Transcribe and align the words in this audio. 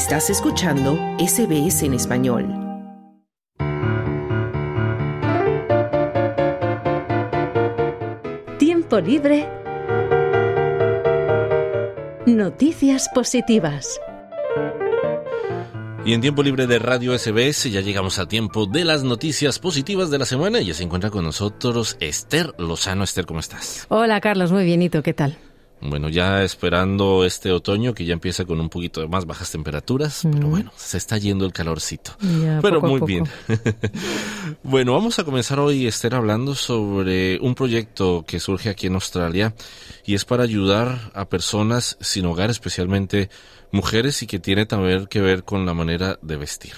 Estás 0.00 0.30
escuchando 0.30 0.98
SBS 1.18 1.82
en 1.82 1.92
español. 1.92 2.46
Tiempo 8.58 8.98
libre. 8.98 9.46
Noticias 12.24 13.10
positivas. 13.14 14.00
Y 16.06 16.14
en 16.14 16.22
tiempo 16.22 16.42
libre 16.42 16.66
de 16.66 16.78
Radio 16.78 17.16
SBS 17.16 17.70
ya 17.70 17.82
llegamos 17.82 18.18
al 18.18 18.26
tiempo 18.26 18.64
de 18.64 18.86
las 18.86 19.04
noticias 19.04 19.58
positivas 19.58 20.10
de 20.10 20.18
la 20.18 20.24
semana 20.24 20.62
y 20.62 20.64
ya 20.68 20.74
se 20.74 20.82
encuentra 20.82 21.10
con 21.10 21.24
nosotros 21.24 21.98
Esther 22.00 22.54
Lozano. 22.56 23.04
Esther, 23.04 23.26
¿cómo 23.26 23.40
estás? 23.40 23.84
Hola 23.90 24.22
Carlos, 24.22 24.50
muy 24.50 24.64
bienito, 24.64 25.02
¿qué 25.02 25.12
tal? 25.12 25.36
Bueno, 25.82 26.10
ya 26.10 26.42
esperando 26.42 27.24
este 27.24 27.52
otoño 27.52 27.94
que 27.94 28.04
ya 28.04 28.12
empieza 28.12 28.44
con 28.44 28.60
un 28.60 28.68
poquito 28.68 29.00
de 29.00 29.08
más 29.08 29.24
bajas 29.24 29.50
temperaturas, 29.50 30.26
pero 30.30 30.48
bueno, 30.48 30.72
se 30.76 30.98
está 30.98 31.16
yendo 31.16 31.46
el 31.46 31.52
calorcito. 31.52 32.12
pero 32.60 32.82
muy 32.82 33.00
bien. 33.00 33.26
bueno, 34.62 34.92
vamos 34.92 35.18
a 35.18 35.24
comenzar 35.24 35.58
hoy, 35.58 35.86
Esther, 35.86 36.14
hablando 36.14 36.54
sobre 36.54 37.38
un 37.40 37.54
proyecto 37.54 38.24
que 38.26 38.40
surge 38.40 38.68
aquí 38.68 38.88
en 38.88 38.94
Australia 38.94 39.54
y 40.04 40.14
es 40.14 40.24
para 40.26 40.42
ayudar 40.42 41.12
a 41.14 41.28
personas 41.28 41.96
sin 42.00 42.26
hogar, 42.26 42.50
especialmente 42.50 43.30
mujeres, 43.72 44.22
y 44.22 44.26
que 44.26 44.38
tiene 44.38 44.66
también 44.66 45.06
que 45.06 45.20
ver 45.20 45.44
con 45.44 45.64
la 45.64 45.72
manera 45.72 46.18
de 46.20 46.36
vestir. 46.36 46.74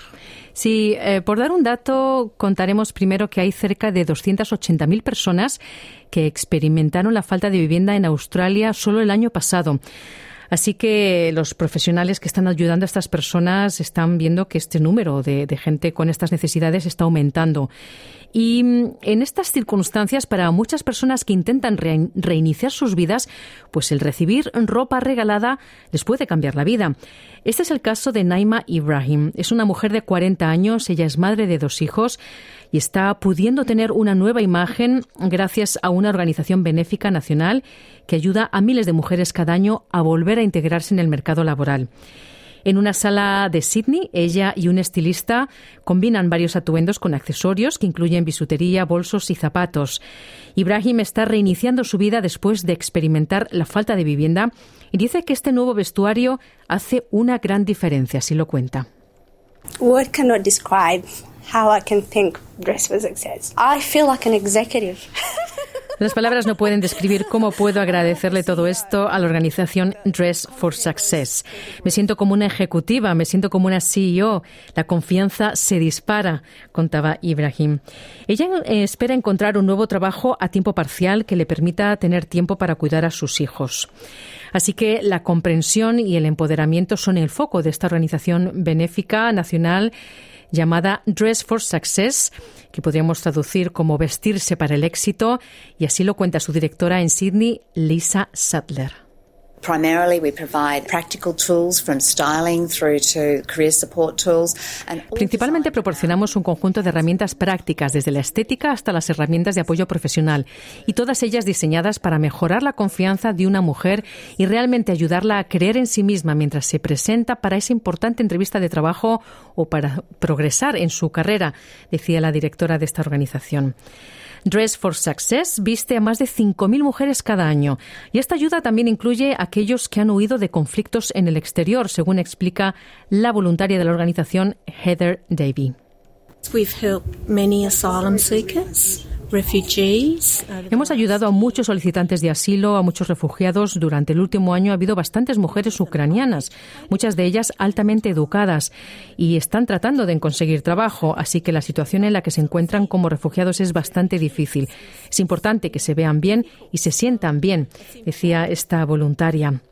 Sí, 0.53 0.95
eh, 0.99 1.23
por 1.23 1.39
dar 1.39 1.51
un 1.51 1.63
dato, 1.63 2.35
contaremos 2.37 2.93
primero 2.93 3.31
que 3.31 3.41
hay 3.41 3.53
cerca 3.53 3.91
de 3.91 4.07
280.000 4.07 5.03
personas 5.03 5.61
que 6.11 6.27
experimentaron 6.27 7.15
la 7.15 7.23
falta 7.23 7.49
de 7.49 7.59
vivienda 7.59 7.97
en 7.97 8.05
Australia 8.05 8.73
solo 8.73 9.01
el 9.01 9.11
año 9.11 9.31
pasado. 9.31 9.81
Así 10.51 10.75
que 10.75 11.31
los 11.33 11.55
profesionales 11.55 12.21
que 12.21 12.29
están 12.29 12.47
ayudando 12.47 12.85
a 12.85 12.87
estas 12.87 13.09
personas 13.09 13.81
están 13.81 14.19
viendo 14.19 14.49
que 14.49 14.59
este 14.59 14.81
número 14.81 15.23
de, 15.23 15.47
de 15.47 15.57
gente 15.57 15.95
con 15.95 16.11
estas 16.11 16.31
necesidades 16.31 16.85
está 16.85 17.05
aumentando. 17.05 17.71
Y 18.33 18.63
mm, 18.65 18.97
en 19.03 19.23
estas 19.23 19.51
circunstancias, 19.51 20.27
para 20.27 20.51
muchas 20.51 20.83
personas 20.83 21.25
que 21.25 21.33
intentan 21.33 21.77
reiniciar 21.79 22.73
sus 22.73 22.95
vidas, 22.95 23.29
pues 23.71 23.93
el 23.93 24.01
recibir 24.01 24.51
ropa 24.55 25.01
regalada 25.01 25.59
les 25.91 26.05
puede 26.05 26.27
cambiar 26.27 26.55
la 26.55 26.65
vida. 26.65 26.97
Este 27.45 27.63
es 27.63 27.73
el 27.73 27.81
caso 27.81 28.13
de 28.13 28.23
Naima 28.23 28.63
Ibrahim. 28.67 29.33
Es 29.35 29.51
una 29.51 29.65
mujer 29.65 29.93
de 29.93 30.03
40 30.03 30.49
años, 30.49 30.89
ella 30.89 31.07
es 31.07 31.19
madre 31.19 31.49
de 31.49 31.59
dos 31.59 31.83
hijos 31.83 32.21
y 32.71 32.79
está 32.79 33.13
pudiendo 33.19 33.65
tener 33.65 33.91
una 33.91 34.15
nueva 34.15 34.43
imagen 34.43 35.03
gracias 35.19 35.77
a 35.83 35.91
una 35.91 36.11
organización 36.11 36.63
benéfica 36.63 37.11
nacional 37.11 37.65
que 38.07 38.15
ayuda 38.15 38.49
a 38.53 38.61
miles 38.61 38.87
de 38.87 38.93
mujeres 38.93 39.33
cada 39.33 39.55
año 39.55 39.85
a 39.91 40.03
volver 40.03 40.39
a 40.39 40.43
integrarse 40.43 40.95
en 40.95 41.01
el 41.01 41.09
mercado 41.09 41.43
laboral. 41.43 41.89
En 42.65 42.79
una 42.79 42.93
sala 42.93 43.49
de 43.51 43.63
Sydney, 43.63 44.11
ella 44.13 44.53
y 44.57 44.69
un 44.69 44.79
estilista 44.79 45.49
combinan 45.85 46.31
varios 46.31 46.57
atuendos 46.57 46.99
con 46.99 47.15
accesorios 47.15 47.79
que 47.79 47.87
incluyen 47.87 48.25
bisutería, 48.25 48.85
bolsos 48.85 49.31
y 49.31 49.35
zapatos. 49.35 50.01
Ibrahim 50.55 51.01
está 51.01 51.25
reiniciando 51.25 51.85
su 51.85 51.99
vida 51.99 52.21
después 52.21 52.63
de 52.63 52.73
experimentar 52.73 53.49
la 53.51 53.67
falta 53.67 53.97
de 53.97 54.05
vivienda 54.05 54.53
y 54.91 54.99
dice 54.99 55.23
que 55.25 55.33
este 55.33 55.53
nuevo 55.53 55.75
vestuario 55.75 56.39
hace 56.69 57.05
una 57.11 57.39
gran 57.39 57.65
diferencia, 57.65 58.19
así 58.19 58.35
lo 58.35 58.47
cuenta. 58.47 58.89
cannot 60.13 60.43
describe 60.43 61.05
how 61.53 61.71
I 61.75 61.81
can 61.81 62.03
think 62.03 62.39
dress 62.59 62.89
for 62.89 63.01
success. 63.01 63.55
I 63.57 63.81
feel 63.81 64.07
like 64.07 64.29
an 64.29 64.35
executive. 64.35 64.99
Las 66.03 66.15
palabras 66.15 66.49
no 66.49 66.57
pueden 66.57 66.81
describir 66.81 67.27
cómo 67.31 67.53
puedo 67.53 67.81
agradecerle 67.81 68.43
todo 68.43 68.67
esto 68.67 69.09
a 69.09 69.21
la 69.21 69.27
organización 69.27 69.95
Dress 70.05 70.49
for 70.57 70.75
Success. 70.75 71.45
Me 71.85 71.93
siento 71.93 72.17
como 72.17 72.33
una 72.35 72.47
ejecutiva, 72.47 73.15
me 73.15 73.25
siento 73.25 73.51
como 73.51 73.69
una 73.69 73.81
CEO. 73.81 74.43
La 74.75 74.83
confianza 74.83 75.55
se 75.55 75.79
dispara, 75.79 76.43
contaba 76.73 77.19
Ibrahim. 77.23 77.79
Ella 78.27 78.49
eh, 78.65 78.83
espera 78.83 79.15
encontrar 79.15 79.57
un 79.57 79.67
nuevo 79.67 79.87
trabajo 79.87 80.37
a 80.41 80.49
tiempo 80.49 80.75
parcial 80.75 81.25
que 81.25 81.37
le 81.37 81.47
permita 81.47 81.97
tener 81.99 82.27
tiempo 82.27 82.59
para 82.59 82.75
cuidar 82.75 83.05
a 83.05 83.13
sus 83.13 83.41
hijos. 83.41 83.89
Así 84.53 84.73
que 84.73 85.03
la 85.03 85.23
comprensión 85.23 86.01
y 86.01 86.17
el 86.17 86.27
empoderamiento 86.27 86.97
son 86.97 87.17
el 87.17 87.31
foco 87.31 87.63
de 87.63 87.71
esta 87.71 87.87
organización 87.87 88.51
benéfica 88.55 89.31
nacional 89.31 89.93
llamada 90.53 91.03
Dress 91.07 91.43
for 91.43 91.61
Success, 91.61 92.33
que 92.71 92.83
podríamos 92.83 93.21
traducir 93.21 93.73
como 93.73 93.99
vestirse 93.99 94.57
para 94.57 94.77
el 94.77 94.85
éxito, 94.85 95.41
y 95.79 95.87
así 95.87 96.05
lo 96.05 96.15
cuenta 96.15 96.39
su 96.39 96.53
directora 96.53 97.01
en 97.01 97.11
Sydney, 97.11 97.63
Lisa 97.75 98.29
Sattler. 98.33 99.12
Principalmente 105.15 105.73
proporcionamos 105.73 106.37
un 106.37 106.43
conjunto 106.43 106.83
de 106.83 106.91
herramientas 106.91 107.35
prácticas, 107.35 107.93
desde 107.93 108.11
la 108.11 108.21
estética 108.21 108.73
hasta 108.73 108.93
las 108.93 109.09
herramientas 109.09 109.55
de 109.55 109.63
apoyo 109.63 109.87
profesional, 109.87 110.47
y 110.87 110.93
todas 110.93 111.23
ellas 111.23 111.47
diseñadas 111.47 111.99
para 111.99 112.19
mejorar 112.19 112.63
la 112.63 112.75
confianza 112.75 113.33
de 113.33 113.47
una 113.47 113.61
mujer 113.61 114.05
y 114.37 114.47
realmente 114.47 114.93
ayudarla 114.93 115.39
a 115.39 115.45
creer 115.45 115.77
en 115.77 115.87
sí 115.87 116.03
misma 116.03 116.35
mientras 116.35 116.67
se 116.67 116.79
presenta 116.79 117.37
para 117.37 117.57
esa 117.57 117.73
importante 117.73 118.23
entrevista 118.23 118.61
de 118.61 118.69
trabajo 118.69 119.23
o 119.55 119.67
para 119.67 120.03
progresar 120.19 120.77
en 120.77 120.91
su 120.91 121.11
carrera, 121.11 121.55
decía 121.91 122.21
la 122.21 122.33
directora 122.33 122.79
de 122.79 122.85
esta 122.85 123.03
organización. 123.03 123.75
Dress 124.45 124.77
for 124.77 124.95
Success 124.95 125.61
viste 125.63 125.97
a 125.97 126.01
más 126.01 126.19
de 126.19 126.25
5.000 126.25 126.83
mujeres 126.83 127.23
cada 127.23 127.49
año 127.49 127.79
y 128.13 128.19
esta 128.19 128.35
ayuda 128.35 128.61
también 128.61 128.89
incluye 128.89 129.35
a 129.35 129.45
aquellos 129.45 129.89
que 129.89 130.01
han 130.01 130.11
huido 130.11 130.39
de 130.39 130.51
conflictos 130.51 131.13
en 131.15 131.29
el 131.29 131.37
exterior, 131.37 131.89
según 131.89 132.19
explica 132.19 132.75
la 133.09 133.33
voluntaria 133.33 133.79
de 133.79 133.85
la 133.85 133.93
organización 133.93 134.57
Heather 134.67 135.25
Davey. 135.29 135.75
We've 136.53 136.73
helped 136.73 137.29
many 137.29 137.67
asylum 137.67 138.19
seekers 138.19 139.07
Hemos 140.71 140.91
ayudado 140.91 141.27
a 141.27 141.31
muchos 141.31 141.67
solicitantes 141.67 142.21
de 142.21 142.31
asilo, 142.31 142.77
a 142.77 142.83
muchos 142.83 143.09
refugiados. 143.09 143.81
Durante 143.81 144.13
el 144.13 144.21
último 144.21 144.53
año 144.53 144.73
ha 144.73 144.75
habido 144.75 144.95
bastantes 144.95 145.39
mujeres 145.39 145.81
ucranianas, 145.81 146.53
muchas 146.91 147.17
de 147.17 147.25
ellas 147.25 147.53
altamente 147.59 148.11
educadas, 148.11 148.73
y 149.17 149.37
están 149.37 149.67
tratando 149.67 150.07
de 150.07 150.21
conseguir 150.21 150.63
trabajo, 150.63 151.15
así 151.17 151.41
que 151.41 151.53
la 151.53 151.63
situación 151.63 152.05
en 152.05 152.13
la 152.13 152.23
que 152.23 152.31
se 152.31 152.43
encuentran 152.43 152.87
como 152.87 153.09
refugiados 153.09 153.61
es 153.61 153.73
bastante 153.73 154.19
difícil. 154.19 154.69
Es 155.11 155.19
importante 155.19 155.71
que 155.71 155.79
se 155.79 155.95
vean 155.95 156.21
bien 156.21 156.47
y 156.71 156.79
se 156.79 156.93
sientan 156.93 157.41
bien, 157.41 157.69
decía 158.05 158.45
esta 158.45 158.85
voluntaria. 158.85 159.63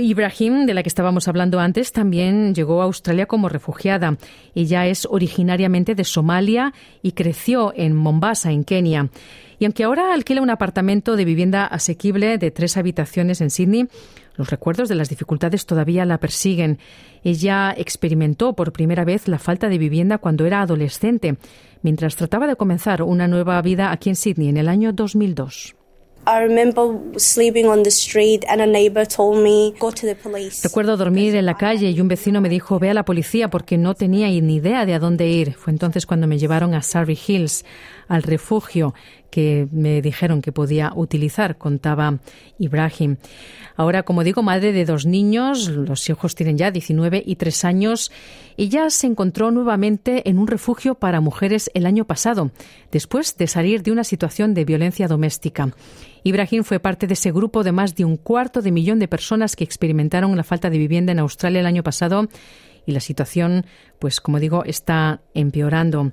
Ibrahim, 0.00 0.64
de 0.64 0.72
la 0.72 0.82
que 0.82 0.88
estábamos 0.88 1.28
hablando 1.28 1.60
antes, 1.60 1.92
también 1.92 2.54
llegó 2.54 2.80
a 2.80 2.84
Australia 2.84 3.26
como 3.26 3.50
refugiada. 3.50 4.16
Ella 4.54 4.86
es 4.86 5.06
originariamente 5.10 5.94
de 5.94 6.04
Somalia 6.04 6.72
y 7.02 7.12
creció 7.12 7.74
en 7.76 7.94
Mombasa, 7.94 8.52
en 8.52 8.64
Kenia. 8.64 9.10
Y 9.58 9.66
aunque 9.66 9.84
ahora 9.84 10.14
alquila 10.14 10.40
un 10.40 10.50
apartamento 10.50 11.14
de 11.14 11.26
vivienda 11.26 11.66
asequible 11.66 12.38
de 12.38 12.50
tres 12.50 12.76
habitaciones 12.78 13.40
en 13.42 13.50
Sydney, 13.50 13.88
los 14.36 14.48
recuerdos 14.48 14.88
de 14.88 14.94
las 14.94 15.10
dificultades 15.10 15.66
todavía 15.66 16.06
la 16.06 16.18
persiguen. 16.18 16.78
Ella 17.22 17.74
experimentó 17.76 18.54
por 18.54 18.72
primera 18.72 19.04
vez 19.04 19.28
la 19.28 19.38
falta 19.38 19.68
de 19.68 19.78
vivienda 19.78 20.18
cuando 20.18 20.46
era 20.46 20.62
adolescente, 20.62 21.36
mientras 21.82 22.16
trataba 22.16 22.46
de 22.46 22.56
comenzar 22.56 23.02
una 23.02 23.28
nueva 23.28 23.60
vida 23.60 23.92
aquí 23.92 24.08
en 24.08 24.16
Sydney 24.16 24.48
en 24.48 24.56
el 24.56 24.68
año 24.68 24.92
2002. 24.92 25.74
Recuerdo 30.62 30.96
dormir 30.96 31.34
en 31.34 31.46
la 31.46 31.56
calle 31.56 31.90
y 31.90 32.00
un 32.00 32.08
vecino 32.08 32.40
me 32.40 32.48
dijo 32.48 32.78
ve 32.78 32.90
a 32.90 32.94
la 32.94 33.04
policía 33.04 33.48
porque 33.48 33.76
no 33.76 33.94
tenía 33.94 34.28
ni 34.28 34.56
idea 34.56 34.86
de 34.86 34.94
a 34.94 34.98
dónde 34.98 35.26
ir. 35.28 35.54
Fue 35.54 35.72
entonces 35.72 36.06
cuando 36.06 36.26
me 36.26 36.38
llevaron 36.38 36.74
a 36.74 36.82
Surrey 36.82 37.18
Hills, 37.26 37.64
al 38.08 38.22
refugio 38.22 38.94
que 39.32 39.66
me 39.72 40.02
dijeron 40.02 40.42
que 40.42 40.52
podía 40.52 40.92
utilizar, 40.94 41.56
contaba 41.56 42.18
Ibrahim. 42.58 43.16
Ahora, 43.76 44.02
como 44.02 44.24
digo, 44.24 44.42
madre 44.42 44.72
de 44.72 44.84
dos 44.84 45.06
niños, 45.06 45.68
los 45.68 46.06
hijos 46.10 46.34
tienen 46.34 46.58
ya 46.58 46.70
19 46.70 47.22
y 47.24 47.36
3 47.36 47.64
años, 47.64 48.12
ella 48.58 48.90
se 48.90 49.06
encontró 49.06 49.50
nuevamente 49.50 50.28
en 50.28 50.38
un 50.38 50.48
refugio 50.48 50.96
para 50.96 51.22
mujeres 51.22 51.70
el 51.72 51.86
año 51.86 52.04
pasado, 52.04 52.50
después 52.90 53.34
de 53.38 53.46
salir 53.46 53.82
de 53.82 53.92
una 53.92 54.04
situación 54.04 54.52
de 54.52 54.66
violencia 54.66 55.08
doméstica. 55.08 55.74
Ibrahim 56.24 56.62
fue 56.62 56.78
parte 56.78 57.06
de 57.06 57.14
ese 57.14 57.32
grupo 57.32 57.64
de 57.64 57.72
más 57.72 57.94
de 57.94 58.04
un 58.04 58.18
cuarto 58.18 58.60
de 58.60 58.70
millón 58.70 58.98
de 58.98 59.08
personas 59.08 59.56
que 59.56 59.64
experimentaron 59.64 60.36
la 60.36 60.44
falta 60.44 60.68
de 60.68 60.76
vivienda 60.76 61.10
en 61.10 61.20
Australia 61.20 61.60
el 61.60 61.66
año 61.66 61.82
pasado 61.82 62.28
y 62.84 62.92
la 62.92 63.00
situación, 63.00 63.64
pues 63.98 64.20
como 64.20 64.38
digo, 64.40 64.62
está 64.66 65.22
empeorando. 65.32 66.12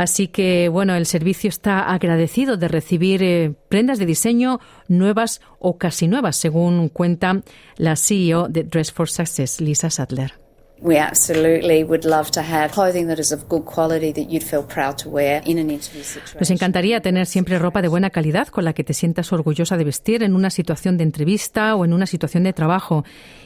Así 0.00 0.28
que, 0.28 0.70
bueno, 0.70 0.94
el 0.94 1.04
servicio 1.04 1.50
está 1.50 1.92
agradecido 1.92 2.56
de 2.56 2.68
recibir 2.68 3.22
eh, 3.22 3.52
prendas 3.68 3.98
de 3.98 4.06
diseño 4.06 4.58
nuevas 4.88 5.42
o 5.58 5.76
casi 5.76 6.08
nuevas, 6.08 6.36
según 6.36 6.88
cuenta 6.88 7.42
la 7.76 7.96
CEO 7.96 8.48
de 8.48 8.64
Dress 8.64 8.92
for 8.92 9.10
Success, 9.10 9.60
Lisa 9.60 9.90
Sadler. 9.90 10.40
Nos 16.38 16.50
encantaría 16.50 17.00
tener 17.00 17.26
siempre 17.26 17.58
ropa 17.58 17.82
de 17.82 17.88
buena 17.88 18.08
calidad 18.08 18.48
con 18.48 18.64
la 18.64 18.72
que 18.72 18.82
te 18.82 18.94
sientas 18.94 19.30
orgullosa 19.32 19.76
de 19.76 19.84
vestir 19.84 20.22
en 20.22 20.34
una 20.34 20.48
situación 20.48 20.96
de 20.96 21.04
entrevista 21.04 21.74
o 21.74 21.84
en 21.84 21.92
una 21.92 22.06
situación 22.06 22.44
de 22.44 22.54
trabajo 22.54 23.04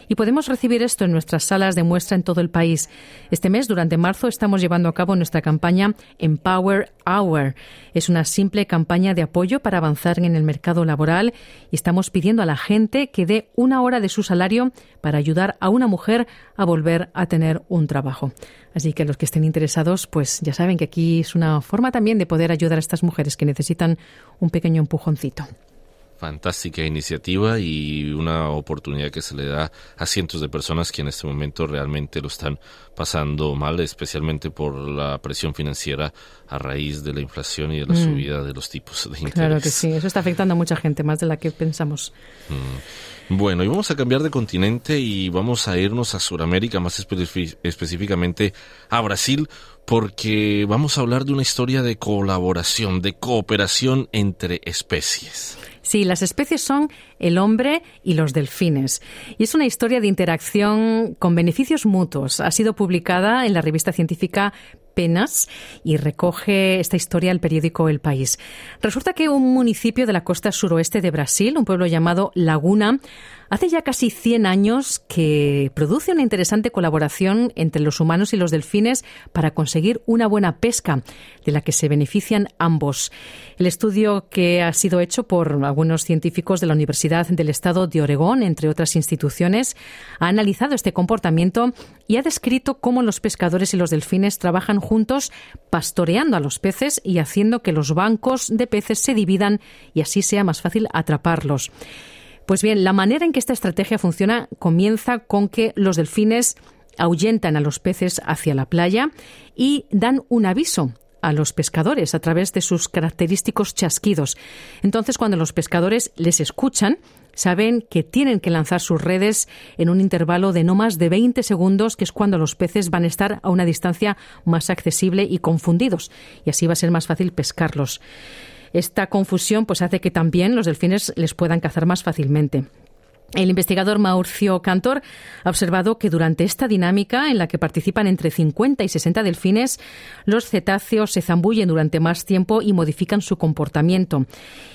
y 0.09 0.15
podemos 0.15 0.49
recibir 0.49 0.83
esto 0.83 1.05
en 1.05 1.13
nuestras 1.13 1.45
salas 1.45 1.75
de 1.75 1.83
muestra 1.83 2.15
en 2.15 2.23
todo 2.23 2.41
el 2.41 2.51
país. 2.51 2.89
Este 3.31 3.51
mes, 3.51 3.69
durante 3.69 3.97
marzo, 3.97 4.29
estamos 4.29 4.61
llevando 4.61 4.89
a 4.89 4.95
cabo 4.95 5.17
nuestra 5.17 5.43
campaña 5.43 5.95
Empower 6.19 6.93
Hour. 7.07 7.55
Es 7.95 8.09
una 8.09 8.25
simple 8.25 8.67
campaña 8.67 9.15
de 9.15 9.23
apoyo 9.23 9.61
para 9.61 9.79
avanzar 9.79 10.19
en 10.19 10.37
el 10.37 10.43
mercado 10.43 10.85
laboral 10.85 11.35
y 11.71 11.77
estamos 11.77 12.11
pidiendo 12.11 12.43
a 12.43 12.47
la 12.47 12.57
gente 12.57 13.11
que 13.11 13.27
dé 13.27 13.51
una 13.57 13.83
hora 13.83 14.01
de 14.01 14.09
su 14.09 14.23
salario 14.23 14.73
para 15.01 15.19
ayudar 15.19 15.57
a 15.61 15.69
una 15.69 15.87
mujer 15.87 16.27
a 16.57 16.65
volver 16.65 17.11
a 17.15 17.24
tener 17.27 17.63
un 17.69 17.87
trabajo. 17.87 18.33
Así 18.75 18.93
que 18.93 19.05
los 19.05 19.17
que 19.17 19.25
estén 19.25 19.45
interesados, 19.45 20.07
pues 20.07 20.41
ya 20.41 20.53
saben 20.53 20.77
que 20.77 20.85
aquí 20.85 21.21
es 21.21 21.35
una 21.35 21.61
forma 21.61 21.93
también 21.93 22.19
de 22.19 22.27
poder 22.27 22.51
ayudar 22.53 22.79
a 22.79 22.81
estas 22.81 23.03
mujeres 23.03 23.37
que 23.37 23.47
necesitan 23.47 23.99
un 24.41 24.51
pequeño 24.51 24.81
empujoncito. 24.81 25.47
Fantástica 26.25 26.83
iniciativa 26.83 27.59
y 27.59 28.11
una 28.11 28.49
oportunidad 28.49 29.11
que 29.11 29.21
se 29.21 29.35
le 29.35 29.45
da 29.45 29.71
a 29.95 30.07
cientos 30.07 30.41
de 30.41 30.49
personas 30.49 30.91
que 30.91 31.03
en 31.03 31.09
este 31.09 31.27
momento 31.27 31.67
realmente 31.67 32.23
lo 32.23 32.29
están 32.29 32.59
pasando 32.97 33.55
mal, 33.55 33.79
especialmente 33.81 34.51
por 34.51 34.75
la 34.75 35.21
presión 35.21 35.53
financiera 35.53 36.15
a 36.49 36.57
raíz 36.57 37.05
de 37.05 37.13
la 37.13 37.21
inflación 37.21 37.73
y 37.73 37.81
de 37.81 37.85
la 37.85 37.93
mm. 37.93 38.05
subida 38.05 38.43
de 38.43 38.55
los 38.55 38.71
tipos 38.71 39.05
de 39.05 39.19
interés. 39.19 39.35
Claro 39.35 39.61
que 39.61 39.69
sí, 39.69 39.93
eso 39.93 40.07
está 40.07 40.21
afectando 40.21 40.55
a 40.55 40.57
mucha 40.57 40.77
gente, 40.77 41.03
más 41.03 41.21
de 41.21 41.27
la 41.27 41.37
que 41.37 41.51
pensamos. 41.51 42.15
Mm. 42.49 43.37
Bueno, 43.37 43.63
y 43.63 43.69
vamos 43.69 43.91
a 43.91 43.95
cambiar 43.95 44.23
de 44.23 44.31
continente 44.31 44.99
y 44.99 45.29
vamos 45.29 45.69
a 45.69 45.77
irnos 45.77 46.15
a 46.15 46.21
Sudamérica, 46.21 46.81
más 46.81 47.07
específicamente 47.63 48.55
a 48.89 49.03
Brasil, 49.03 49.47
porque 49.85 50.65
vamos 50.67 50.97
a 50.97 51.03
hablar 51.03 51.27
de 51.27 51.35
una 51.35 51.43
historia 51.43 51.83
de 51.83 51.97
colaboración, 51.97 53.03
de 53.03 53.13
cooperación 53.13 54.09
entre 54.13 54.63
especies. 54.65 55.59
Sí, 55.85 56.05
las 56.05 56.23
especies 56.23 56.63
son 56.63 56.89
el 57.19 57.39
hombre 57.39 57.83
y 58.03 58.15
los 58.15 58.33
delfines. 58.33 59.03
Y 59.39 59.45
es 59.45 59.55
una 59.55 59.67
historia 59.67 60.01
de 60.01 60.07
interacción 60.07 61.15
con 61.19 61.35
beneficios 61.35 61.85
mutuos. 61.87 62.41
Ha 62.41 62.51
sido 62.51 62.75
publicada 62.75 63.47
en 63.47 63.53
la 63.53 63.61
revista 63.61 63.93
científica 63.93 64.55
Penas 64.95 65.49
y 65.83 65.97
recoge 65.97 66.81
esta 66.81 66.97
historia 66.97 67.33
el 67.33 67.41
periódico 67.41 67.89
El 67.89 68.01
País. 68.01 68.39
Resulta 68.81 69.13
que 69.13 69.29
un 69.29 69.53
municipio 69.53 70.07
de 70.07 70.13
la 70.13 70.25
costa 70.25 70.53
suroeste 70.53 71.01
de 71.01 71.11
Brasil, 71.11 71.59
un 71.59 71.65
pueblo 71.65 71.87
llamado 71.87 72.31
Laguna, 72.35 73.01
hace 73.55 73.69
ya 73.69 73.83
casi 73.83 74.11
100 74.11 74.47
años 74.47 74.99
que 75.07 75.71
produce 75.75 76.11
una 76.11 76.23
interesante 76.23 76.73
colaboración 76.73 77.53
entre 77.55 77.83
los 77.83 78.01
humanos 78.01 78.33
y 78.33 78.37
los 78.37 78.51
delfines 78.51 79.05
para 79.33 79.53
conseguir 79.55 80.03
una 80.07 80.27
buena 80.27 80.59
pesca, 80.59 81.05
de 81.45 81.53
la 81.53 81.61
que 81.61 81.71
se 81.71 81.89
benefician 81.89 82.49
ambos. 82.59 83.13
El 83.57 83.67
estudio 83.67 84.27
que 84.29 84.61
ha 84.61 84.73
sido 84.73 84.99
hecho 84.99 85.29
por 85.29 85.65
algunos 85.65 86.03
científicos 86.03 86.61
de 86.61 86.67
la 86.67 86.73
Universidad 86.73 87.29
del 87.29 87.49
Estado 87.49 87.87
de 87.87 88.03
Oregón, 88.03 88.43
entre 88.43 88.69
otras 88.69 88.97
instituciones, 88.97 89.77
ha 90.19 90.27
analizado 90.27 90.75
este 90.75 90.93
comportamiento 90.93 91.75
y 92.09 92.17
ha 92.17 92.23
descrito 92.23 92.81
cómo 92.81 93.03
los 93.03 93.21
pescadores 93.21 93.73
y 93.73 93.77
los 93.77 93.91
delfines 93.91 94.41
trabajan 94.41 94.81
juntos 94.81 95.31
pastoreando 95.71 96.37
a 96.37 96.41
los 96.41 96.59
peces 96.59 97.01
y 97.05 97.19
haciendo 97.19 97.63
que 97.63 97.71
los 97.71 97.95
bancos 97.95 98.49
de 98.53 98.67
peces 98.67 98.99
se 98.99 99.15
dividan 99.15 99.61
y 99.93 100.01
así 100.01 100.23
sea 100.23 100.43
más 100.43 100.61
fácil 100.61 100.89
atraparlos. 100.93 101.71
Pues 102.47 102.63
bien, 102.63 102.85
la 102.85 102.93
manera 102.93 103.25
en 103.25 103.33
que 103.33 103.39
esta 103.39 103.53
estrategia 103.53 103.99
funciona 103.99 104.49
comienza 104.59 105.21
con 105.21 105.49
que 105.49 105.73
los 105.77 105.97
delfines 105.97 106.57
ahuyentan 106.99 107.57
a 107.57 107.61
los 107.61 107.79
peces 107.79 108.21
hacia 108.25 108.55
la 108.55 108.67
playa 108.67 109.11
y 109.57 109.87
dan 109.91 110.23
un 110.29 110.47
aviso 110.47 110.93
a 111.23 111.33
los 111.33 111.55
pescadores 111.55 112.15
a 112.15 112.21
través 112.21 112.53
de 112.53 112.61
sus 112.61 112.89
característicos 112.89 113.75
chasquidos. 113.75 114.37
Entonces, 114.83 115.17
cuando 115.17 115.39
los 115.39 115.55
pescadores 115.55 116.13
les 116.17 116.39
escuchan, 116.41 116.99
saben 117.35 117.85
que 117.89 118.03
tienen 118.03 118.41
que 118.41 118.51
lanzar 118.51 118.81
sus 118.81 119.01
redes 119.01 119.49
en 119.79 119.89
un 119.89 120.03
intervalo 120.03 120.53
de 120.53 120.65
no 120.65 120.75
más 120.75 120.99
de 120.99 121.09
20 121.09 121.43
segundos, 121.43 121.97
que 121.97 122.05
es 122.05 122.13
cuando 122.13 122.37
los 122.37 122.55
peces 122.55 122.91
van 122.91 123.05
a 123.05 123.09
estar 123.09 123.41
a 123.43 123.49
una 123.49 123.65
distancia 123.65 124.19
más 124.45 124.69
accesible 124.69 125.25
y 125.25 125.39
confundidos, 125.39 126.11
y 126.45 126.51
así 126.51 126.67
va 126.67 126.75
a 126.75 126.77
ser 126.77 126.91
más 126.91 127.07
fácil 127.07 127.33
pescarlos. 127.33 128.03
Esta 128.75 129.07
confusión 129.07 129.67
pues 129.67 129.83
hace 129.83 130.01
que 130.01 130.11
también 130.11 130.57
los 130.57 130.67
delfines 130.67 131.13
les 131.15 131.33
puedan 131.33 131.61
cazar 131.61 131.87
más 131.87 132.03
fácilmente. 132.03 132.65
El 133.35 133.51
investigador 133.51 133.99
Mauricio 133.99 134.63
Cantor 134.63 135.03
ha 135.43 135.51
observado 135.51 135.99
que 135.99 136.09
durante 136.09 136.45
esta 136.45 136.69
dinámica, 136.69 137.31
en 137.31 137.39
la 137.39 137.49
que 137.49 137.59
participan 137.59 138.07
entre 138.07 138.31
50 138.31 138.85
y 138.85 138.89
60 138.89 139.25
delfines, 139.25 139.81
los 140.25 140.49
cetáceos 140.49 141.11
se 141.11 141.21
zambullen 141.21 141.69
durante 141.69 141.99
más 141.99 142.25
tiempo 142.25 142.63
y 142.63 142.73
modifican 142.73 143.23
su 143.23 143.37
comportamiento. 143.37 144.27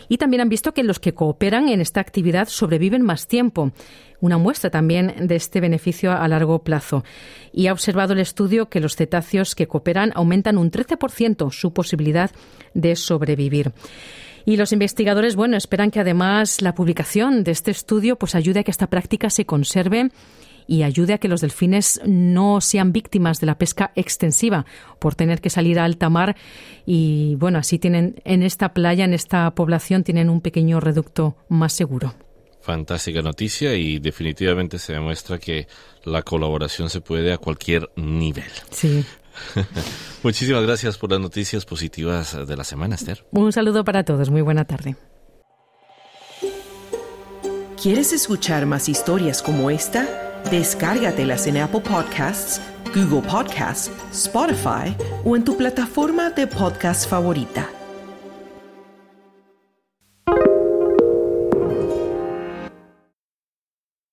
Y 0.10 0.18
también 0.18 0.42
han 0.42 0.50
visto 0.50 0.74
que 0.74 0.84
los 0.84 1.00
que 1.00 1.14
cooperan 1.14 1.70
en 1.70 1.80
esta 1.80 2.02
actividad 2.02 2.50
sobreviven 2.50 3.02
más 3.02 3.28
tiempo. 3.28 3.72
Una 4.20 4.38
muestra 4.38 4.70
también 4.70 5.28
de 5.28 5.38
este 5.38 5.62
beneficio 5.62 6.12
a 6.12 6.28
largo 6.28 6.62
plazo. 6.62 7.06
Y 7.54 7.68
ha 7.68 7.72
observado 7.72 8.12
el 8.12 8.20
estudio 8.20 8.68
que 8.68 8.82
los 8.82 8.98
cetáceos 8.98 9.56
que 9.56 9.68
cooperan 9.68 10.12
aumentan 10.16 10.58
un 10.58 10.70
13% 10.70 11.50
su 11.52 11.72
posibilidad 11.72 12.30
de 12.74 12.98
sobrevivir. 12.98 13.72
Y 14.50 14.58
los 14.58 14.72
investigadores, 14.72 15.36
bueno, 15.36 15.58
esperan 15.58 15.92
que 15.92 16.00
además 16.00 16.64
la 16.64 16.74
publicación 16.74 17.44
de 17.44 17.52
este 17.52 17.70
estudio 17.70 18.16
pues 18.16 18.34
ayude 18.34 18.62
a 18.62 18.64
que 18.64 18.72
esta 18.72 18.88
práctica 18.88 19.30
se 19.30 19.46
conserve 19.46 20.10
y 20.66 20.82
ayude 20.82 21.14
a 21.14 21.18
que 21.20 21.28
los 21.28 21.42
delfines 21.42 22.02
no 22.08 22.60
sean 22.60 22.92
víctimas 22.92 23.40
de 23.40 23.46
la 23.46 23.60
pesca 23.60 23.92
extensiva 23.96 24.66
por 24.98 25.14
tener 25.14 25.40
que 25.40 25.52
salir 25.52 25.78
a 25.78 25.86
alta 25.86 26.10
mar 26.10 26.36
y 26.84 27.36
bueno, 27.36 27.60
así 27.60 27.78
tienen 27.78 28.24
en 28.26 28.42
esta 28.42 28.74
playa, 28.74 29.06
en 29.06 29.14
esta 29.14 29.54
población 29.54 30.04
tienen 30.04 30.32
un 30.32 30.42
pequeño 30.42 30.80
reducto 30.80 31.38
más 31.48 31.74
seguro. 31.74 32.16
Fantástica 32.60 33.22
noticia 33.22 33.76
y 33.76 34.00
definitivamente 34.00 34.80
se 34.80 34.94
demuestra 34.94 35.38
que 35.38 35.68
la 36.06 36.24
colaboración 36.24 36.90
se 36.90 37.02
puede 37.02 37.32
a 37.34 37.38
cualquier 37.38 37.88
nivel. 37.98 38.50
Sí. 38.72 39.06
Muchísimas 40.24 40.64
gracias 40.64 40.98
por 40.98 41.12
las 41.12 41.20
noticias 41.20 41.66
positivas 41.66 42.38
de 42.48 42.58
la 42.58 42.64
semana, 42.64 42.96
Esther. 42.96 43.26
Un 43.32 43.52
saludo 43.52 43.84
para 43.84 44.04
todos. 44.04 44.30
Muy 44.30 44.42
buena 44.42 44.66
tarde. 44.66 44.96
¿Quieres 47.82 48.12
escuchar 48.12 48.66
más 48.66 48.90
historias 48.90 49.42
como 49.42 49.70
esta? 49.70 50.06
Descárgatelas 50.52 51.48
en 51.48 51.58
Apple 51.58 51.82
Podcasts, 51.82 52.62
Google 52.94 53.22
Podcasts, 53.22 53.90
Spotify 54.12 54.96
o 55.24 55.36
en 55.36 55.46
tu 55.46 55.56
plataforma 55.56 56.30
de 56.30 56.48
podcast 56.48 57.10
favorita. 57.10 57.79